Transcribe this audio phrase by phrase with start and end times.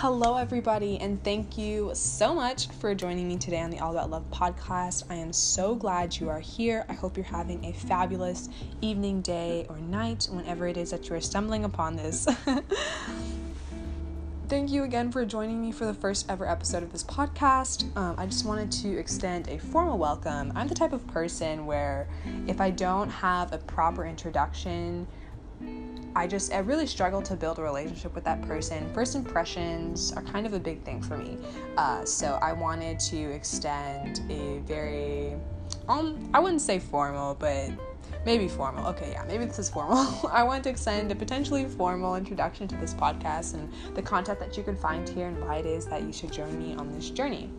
[0.00, 4.10] Hello, everybody, and thank you so much for joining me today on the All About
[4.10, 5.02] Love podcast.
[5.10, 6.84] I am so glad you are here.
[6.88, 8.48] I hope you're having a fabulous
[8.80, 12.28] evening, day, or night, whenever it is that you are stumbling upon this.
[14.48, 17.84] Thank you again for joining me for the first ever episode of this podcast.
[17.96, 20.52] Um, I just wanted to extend a formal welcome.
[20.54, 22.06] I'm the type of person where
[22.46, 25.08] if I don't have a proper introduction,
[26.18, 28.92] I just I really struggle to build a relationship with that person.
[28.92, 31.38] First impressions are kind of a big thing for me,
[31.76, 35.36] uh, so I wanted to extend a very
[35.88, 37.70] um I wouldn't say formal, but
[38.26, 38.84] maybe formal.
[38.88, 40.28] Okay, yeah, maybe this is formal.
[40.32, 44.56] I want to extend a potentially formal introduction to this podcast and the content that
[44.56, 47.10] you can find here and why it is that you should join me on this
[47.10, 47.52] journey.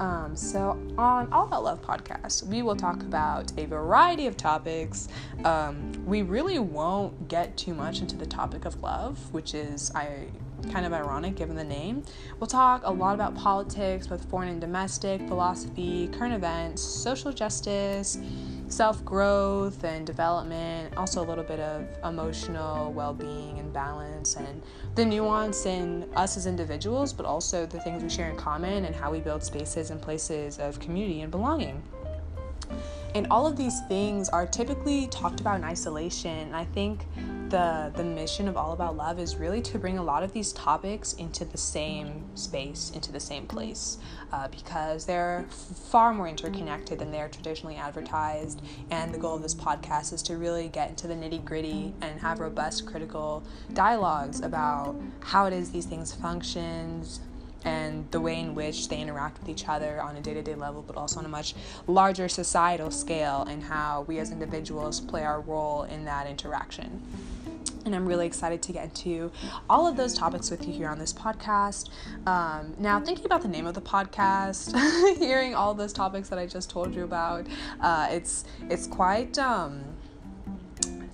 [0.00, 5.08] Um, so, on All About Love podcast, we will talk about a variety of topics.
[5.44, 10.26] Um, we really won't get too much into the topic of love, which is I
[10.72, 12.02] kind of ironic given the name.
[12.40, 18.18] We'll talk a lot about politics, both foreign and domestic, philosophy, current events, social justice
[18.74, 24.62] self growth and development, also a little bit of emotional well being and balance, and
[24.96, 28.94] the nuance in us as individuals, but also the things we share in common and
[28.94, 31.80] how we build spaces and places of community and belonging.
[33.14, 36.36] And all of these things are typically talked about in isolation.
[36.36, 37.06] And I think
[37.48, 40.52] the the mission of All About Love is really to bring a lot of these
[40.52, 43.98] topics into the same space, into the same place,
[44.32, 48.60] uh, because they're far more interconnected than they are traditionally advertised.
[48.90, 52.20] And the goal of this podcast is to really get into the nitty gritty and
[52.20, 57.20] have robust critical dialogues about how it is these things functions
[57.64, 60.54] and the way in which they interact with each other on a day to day
[60.54, 61.54] level, but also on a much
[61.86, 67.02] larger societal scale, and how we as individuals play our role in that interaction.
[67.84, 69.30] And I'm really excited to get into
[69.68, 71.90] all of those topics with you here on this podcast.
[72.26, 74.74] Um, now, thinking about the name of the podcast,
[75.18, 77.46] hearing all those topics that I just told you about,
[77.80, 79.38] uh, it's it's quite.
[79.38, 79.84] Um,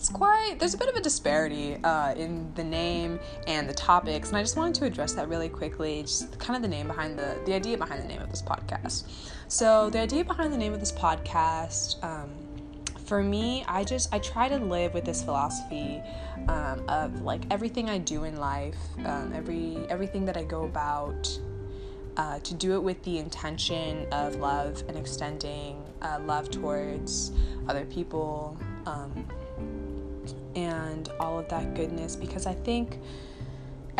[0.01, 4.29] it's quite there's a bit of a disparity uh, in the name and the topics
[4.29, 7.19] and i just wanted to address that really quickly just kind of the name behind
[7.19, 9.05] the the idea behind the name of this podcast.
[9.49, 12.31] So the idea behind the name of this podcast um,
[13.05, 16.01] for me i just i try to live with this philosophy
[16.49, 21.29] um, of like everything i do in life um, every everything that i go about
[22.17, 27.33] uh, to do it with the intention of love and extending uh, love towards
[27.69, 28.57] other people
[28.87, 29.27] um,
[30.65, 32.99] and all of that goodness because I think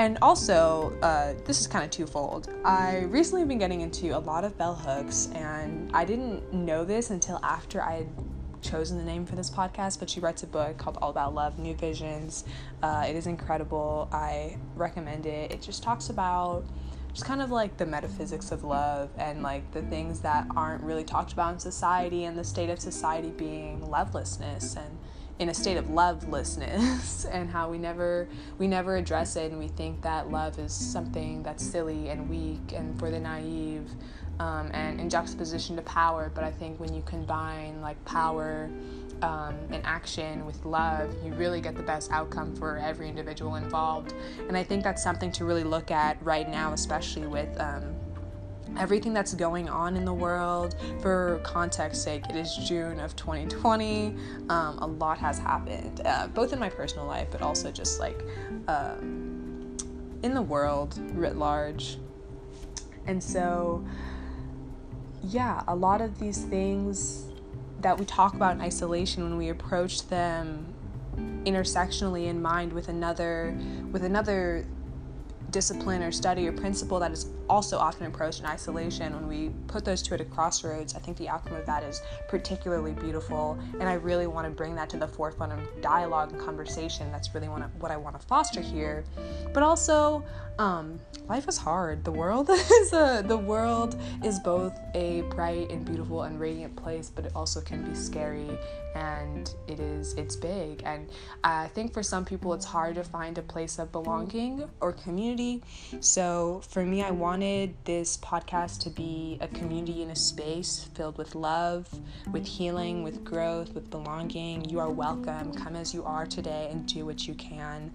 [0.01, 2.49] and also, uh, this is kind of twofold.
[2.65, 6.87] I recently have been getting into a lot of bell hooks, and I didn't know
[6.87, 8.09] this until after I had
[8.63, 9.99] chosen the name for this podcast.
[9.99, 12.45] But she writes a book called All About Love New Visions.
[12.83, 14.09] Uh, it is incredible.
[14.11, 15.53] I recommend it.
[15.53, 16.65] It just talks about
[17.13, 21.05] just kind of like the metaphysics of love and like the things that aren't really
[21.05, 24.97] talked about in society and the state of society being lovelessness and
[25.41, 28.29] in a state of lovelessness and how we never
[28.59, 32.75] we never address it and we think that love is something that's silly and weak
[32.75, 33.91] and for the naive
[34.39, 36.31] um, and in juxtaposition to power.
[36.33, 38.71] But i think when you combine like power
[39.23, 44.13] um, and action with love you really get the best outcome for every individual involved.
[44.47, 47.97] And i think that's something to really look at right now especially with um,
[48.79, 50.75] everything that's going on in the world.
[51.01, 54.15] For context sake, it is June of 2020.
[54.49, 58.21] Um, a lot has happened, uh, both in my personal life, but also just like
[58.69, 59.77] um,
[60.23, 61.99] in the world writ large.
[63.07, 63.85] And so,
[65.23, 67.27] yeah, a lot of these things
[67.81, 70.75] that we talk about in isolation when we approach them
[71.45, 73.59] intersectionally in mind with another
[73.91, 74.67] with another
[75.51, 79.85] discipline or study or principle that is also often approached in isolation, when we put
[79.85, 83.59] those two at a crossroads, I think the outcome of that is particularly beautiful.
[83.81, 87.11] And I really want to bring that to the forefront of dialogue and conversation.
[87.11, 89.05] That's really what I want to foster here.
[89.53, 90.25] But also,
[90.61, 92.05] um, life is hard.
[92.05, 97.09] The world is a, the world is both a bright and beautiful and radiant place,
[97.09, 98.59] but it also can be scary
[98.95, 100.83] and it is it's big.
[100.85, 101.09] And
[101.43, 105.63] I think for some people, it's hard to find a place of belonging or community.
[106.01, 111.17] So for me, I wanted this podcast to be a community and a space filled
[111.17, 111.89] with love,
[112.33, 114.69] with healing, with growth, with belonging.
[114.69, 115.55] You are welcome.
[115.55, 117.91] Come as you are today and do what you can.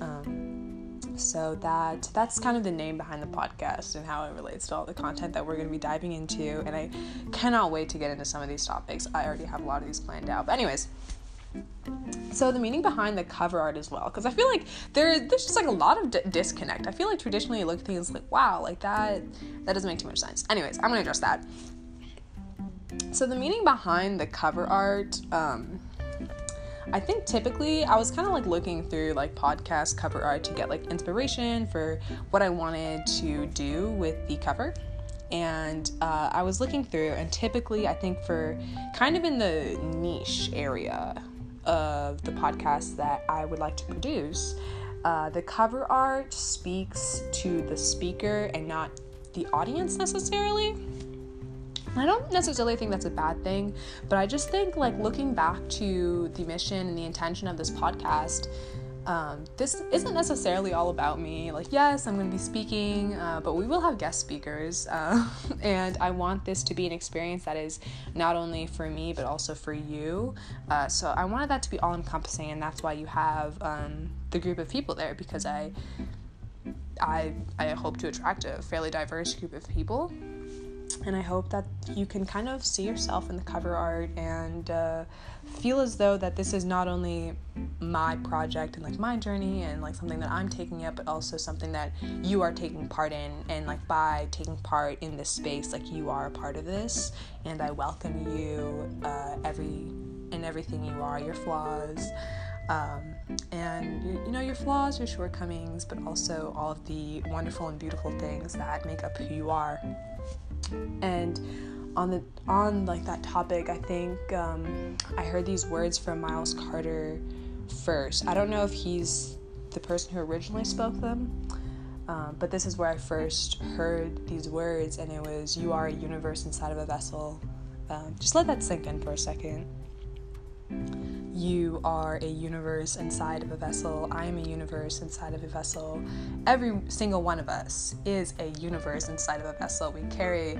[0.00, 0.77] Um,
[1.18, 4.76] so that that's kind of the name behind the podcast and how it relates to
[4.76, 6.60] all the content that we're going to be diving into.
[6.60, 6.90] And I
[7.32, 9.06] cannot wait to get into some of these topics.
[9.14, 10.46] I already have a lot of these planned out.
[10.46, 10.88] But anyways.
[12.32, 15.44] so the meaning behind the cover art as well because i feel like there there's
[15.44, 18.10] just like a lot of d- disconnect i feel like traditionally you look at things
[18.12, 19.22] like wow like that
[19.64, 21.42] that doesn't make too much sense anyways i'm gonna address that
[23.12, 25.80] so the meaning behind the cover art um
[26.90, 30.54] I think typically I was kind of like looking through like podcast cover art to
[30.54, 32.00] get like inspiration for
[32.30, 34.72] what I wanted to do with the cover.
[35.30, 38.58] And uh, I was looking through, and typically I think for
[38.96, 41.22] kind of in the niche area
[41.66, 44.54] of the podcast that I would like to produce,
[45.04, 48.90] uh, the cover art speaks to the speaker and not
[49.34, 50.74] the audience necessarily.
[51.96, 53.74] I don't necessarily think that's a bad thing,
[54.08, 57.70] but I just think like looking back to the mission and the intention of this
[57.70, 58.48] podcast,
[59.06, 61.50] um, this isn't necessarily all about me.
[61.50, 65.26] Like, yes, I'm going to be speaking, uh, but we will have guest speakers, uh,
[65.62, 67.80] and I want this to be an experience that is
[68.14, 70.34] not only for me but also for you.
[70.70, 74.10] Uh, so I wanted that to be all encompassing, and that's why you have um,
[74.30, 75.72] the group of people there because I.
[77.00, 80.12] I, I hope to attract a fairly diverse group of people
[81.08, 81.64] and I hope that
[81.94, 85.04] you can kind of see yourself in the cover art and uh,
[85.46, 87.32] feel as though that this is not only
[87.80, 91.38] my project and like my journey and like something that I'm taking up, but also
[91.38, 93.32] something that you are taking part in.
[93.48, 97.12] And like by taking part in this space, like you are a part of this,
[97.46, 99.86] and I welcome you uh, every
[100.30, 102.06] in everything you are, your flaws.
[102.68, 103.14] Um,
[103.50, 108.10] and you know your flaws, your shortcomings, but also all of the wonderful and beautiful
[108.18, 109.80] things that make up who you are
[111.02, 111.40] and
[111.96, 116.54] on the on like that topic i think um, i heard these words from miles
[116.54, 117.20] carter
[117.84, 118.26] first.
[118.26, 119.36] I don't know if he's
[119.72, 121.48] the person who originally spoke them
[122.08, 125.86] um, but this is where i first heard these words and it was you are
[125.86, 127.40] a universe inside of a vessel.
[127.90, 129.66] Um, just let that sink in for a second
[131.38, 134.08] you are a universe inside of a vessel.
[134.10, 136.02] I am a universe inside of a vessel.
[136.48, 139.92] Every single one of us is a universe inside of a vessel.
[139.92, 140.58] We carry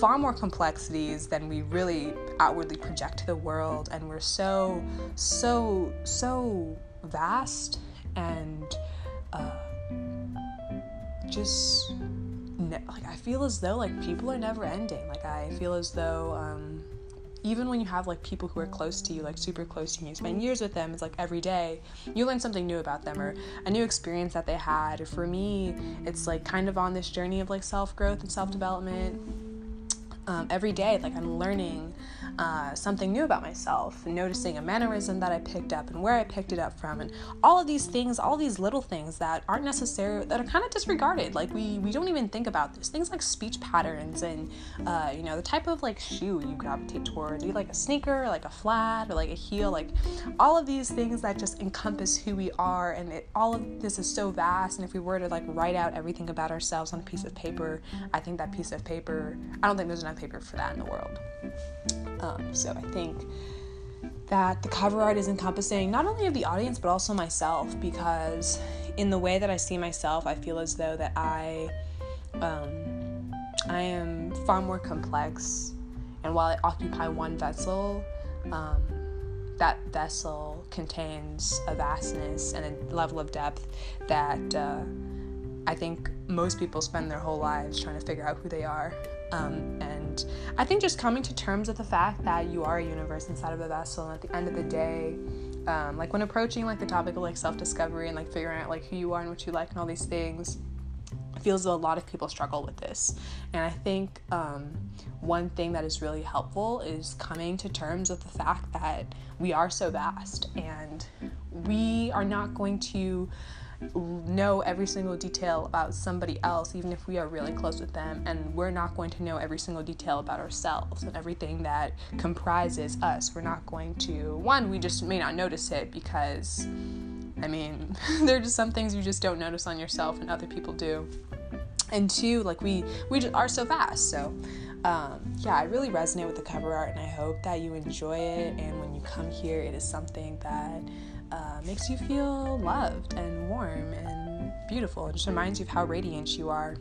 [0.00, 4.84] far more complexities than we really outwardly project to the world, and we're so,
[5.14, 7.78] so, so vast
[8.16, 8.76] and
[9.32, 9.52] uh,
[11.28, 11.92] just
[12.88, 15.06] like I feel as though like people are never ending.
[15.06, 16.34] Like I feel as though.
[16.34, 16.82] Um,
[17.46, 20.02] even when you have like people who are close to you, like super close to
[20.02, 21.80] you, you spend years with them, it's like every day
[22.14, 23.34] you learn something new about them or
[23.64, 25.06] a new experience that they had.
[25.08, 28.50] For me, it's like kind of on this journey of like self growth and self
[28.50, 29.20] development.
[30.28, 31.94] Um, every day, like I'm learning
[32.38, 36.24] uh, something new about myself, noticing a mannerism that I picked up and where I
[36.24, 37.12] picked it up from, and
[37.42, 40.70] all of these things, all these little things that aren't necessary, that are kind of
[40.70, 41.34] disregarded.
[41.34, 42.88] Like we we don't even think about this.
[42.88, 44.50] Things like speech patterns and
[44.86, 47.40] uh, you know the type of like shoe you gravitate toward.
[47.40, 49.70] Do you like a sneaker, like a flat, or like a heel?
[49.70, 49.88] Like
[50.38, 53.98] all of these things that just encompass who we are, and it, all of this
[53.98, 54.78] is so vast.
[54.78, 57.34] And if we were to like write out everything about ourselves on a piece of
[57.34, 57.80] paper,
[58.12, 59.38] I think that piece of paper.
[59.62, 61.18] I don't think there's enough paper for that in the world.
[62.20, 63.26] Um, so I think
[64.26, 68.58] that the cover art is encompassing not only of the audience but also myself because
[68.96, 71.68] in the way that I see myself, I feel as though that I
[72.34, 73.32] um,
[73.68, 75.72] I am far more complex,
[76.24, 78.04] and while I occupy one vessel,
[78.52, 78.82] um,
[79.58, 83.66] that vessel contains a vastness and a level of depth
[84.06, 84.80] that uh,
[85.66, 88.94] I think most people spend their whole lives trying to figure out who they are.
[89.32, 90.24] Um, and
[90.56, 93.52] I think just coming to terms with the fact that you are a universe inside
[93.52, 95.16] of a vessel, and at the end of the day,
[95.66, 98.84] um, like when approaching like the topic of like self-discovery and like figuring out like
[98.86, 100.58] who you are and what you like and all these things,
[101.34, 103.14] it feels a lot of people struggle with this.
[103.52, 104.72] And I think um,
[105.20, 109.06] one thing that is really helpful is coming to terms with the fact that
[109.38, 111.04] we are so vast and
[111.50, 113.28] we are not going to
[113.94, 118.22] know every single detail about somebody else, even if we are really close with them,
[118.26, 122.98] and we're not going to know every single detail about ourselves and everything that comprises
[123.02, 123.34] us.
[123.34, 126.66] We're not going to, one, we just may not notice it because,
[127.42, 130.46] I mean, there are just some things you just don't notice on yourself and other
[130.46, 131.08] people do.
[131.92, 134.10] And two, like we we just are so fast.
[134.10, 134.34] So
[134.86, 138.18] um, yeah, I really resonate with the cover art, and I hope that you enjoy
[138.18, 138.54] it.
[138.58, 140.82] And come here, it is something that
[141.32, 145.06] uh, makes you feel loved and warm and beautiful.
[145.08, 146.76] It just reminds you of how radiant you are.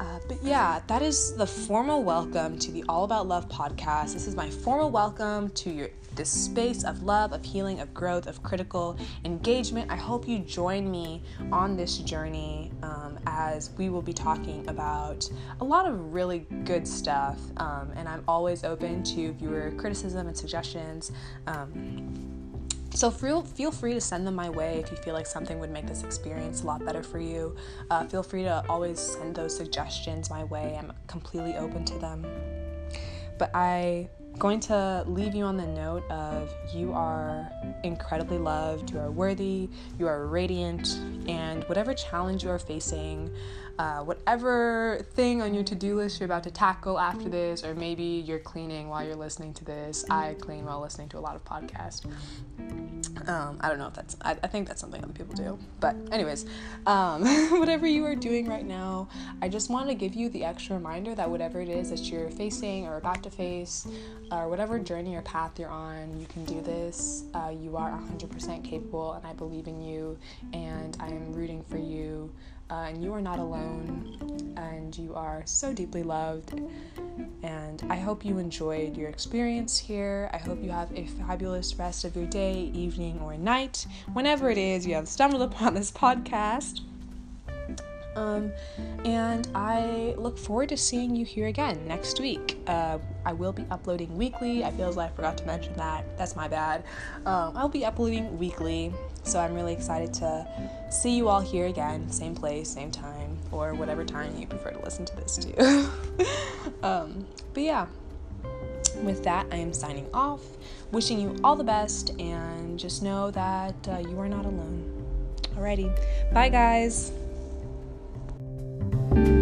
[0.00, 4.14] Uh, but yeah, that is the formal welcome to the All About Love podcast.
[4.14, 8.26] This is my formal welcome to your this space of love, of healing, of growth,
[8.26, 9.90] of critical engagement.
[9.90, 11.22] I hope you join me
[11.52, 15.28] on this journey um, as we will be talking about
[15.60, 17.38] a lot of really good stuff.
[17.56, 21.12] Um, and I'm always open to viewer criticism and suggestions.
[21.46, 22.30] Um,
[22.92, 25.70] so feel, feel free to send them my way if you feel like something would
[25.70, 27.56] make this experience a lot better for you.
[27.90, 30.76] Uh, feel free to always send those suggestions my way.
[30.78, 32.26] I'm completely open to them.
[33.38, 37.52] But I going to leave you on the note of you are
[37.84, 39.68] incredibly loved, you are worthy,
[39.98, 43.30] you are radiant, and whatever challenge you are facing,
[43.78, 47.74] uh, whatever thing on your to do list you're about to tackle after this, or
[47.74, 50.04] maybe you're cleaning while you're listening to this.
[50.10, 52.04] I clean while listening to a lot of podcasts.
[53.26, 55.58] Um, I don't know if that's, I, I, think that's something other people do.
[55.80, 56.46] But, anyways,
[56.86, 57.24] um,
[57.58, 59.08] whatever you are doing right now,
[59.42, 62.30] I just want to give you the extra reminder that whatever it is that you're
[62.30, 63.86] facing or about to face,
[64.30, 67.24] or whatever journey or path you're on, you can do this.
[67.34, 70.18] Uh, you are 100% capable, and I believe in you,
[70.52, 72.30] and I am rooting for you
[72.70, 76.60] uh, and you are not alone, and you are so deeply loved.
[77.42, 80.30] And I hope you enjoyed your experience here.
[80.32, 84.58] I hope you have a fabulous rest of your day, evening, or night, whenever it
[84.58, 86.80] is you have stumbled upon this podcast.
[88.16, 88.52] Um,
[89.04, 92.58] and I look forward to seeing you here again next week.
[92.66, 94.64] Uh, I will be uploading weekly.
[94.64, 96.04] I feel as I forgot to mention that.
[96.18, 96.84] That's my bad.
[97.26, 100.46] Um, I'll be uploading weekly, so I'm really excited to
[100.90, 104.82] see you all here again, same place, same time, or whatever time you prefer to
[104.82, 105.90] listen to this to.
[106.82, 107.86] um, but yeah,
[109.02, 110.42] with that, I am signing off,
[110.90, 114.96] wishing you all the best, and just know that uh, you are not alone.
[115.54, 115.92] Alrighty,
[116.32, 117.12] bye guys.
[119.16, 119.39] You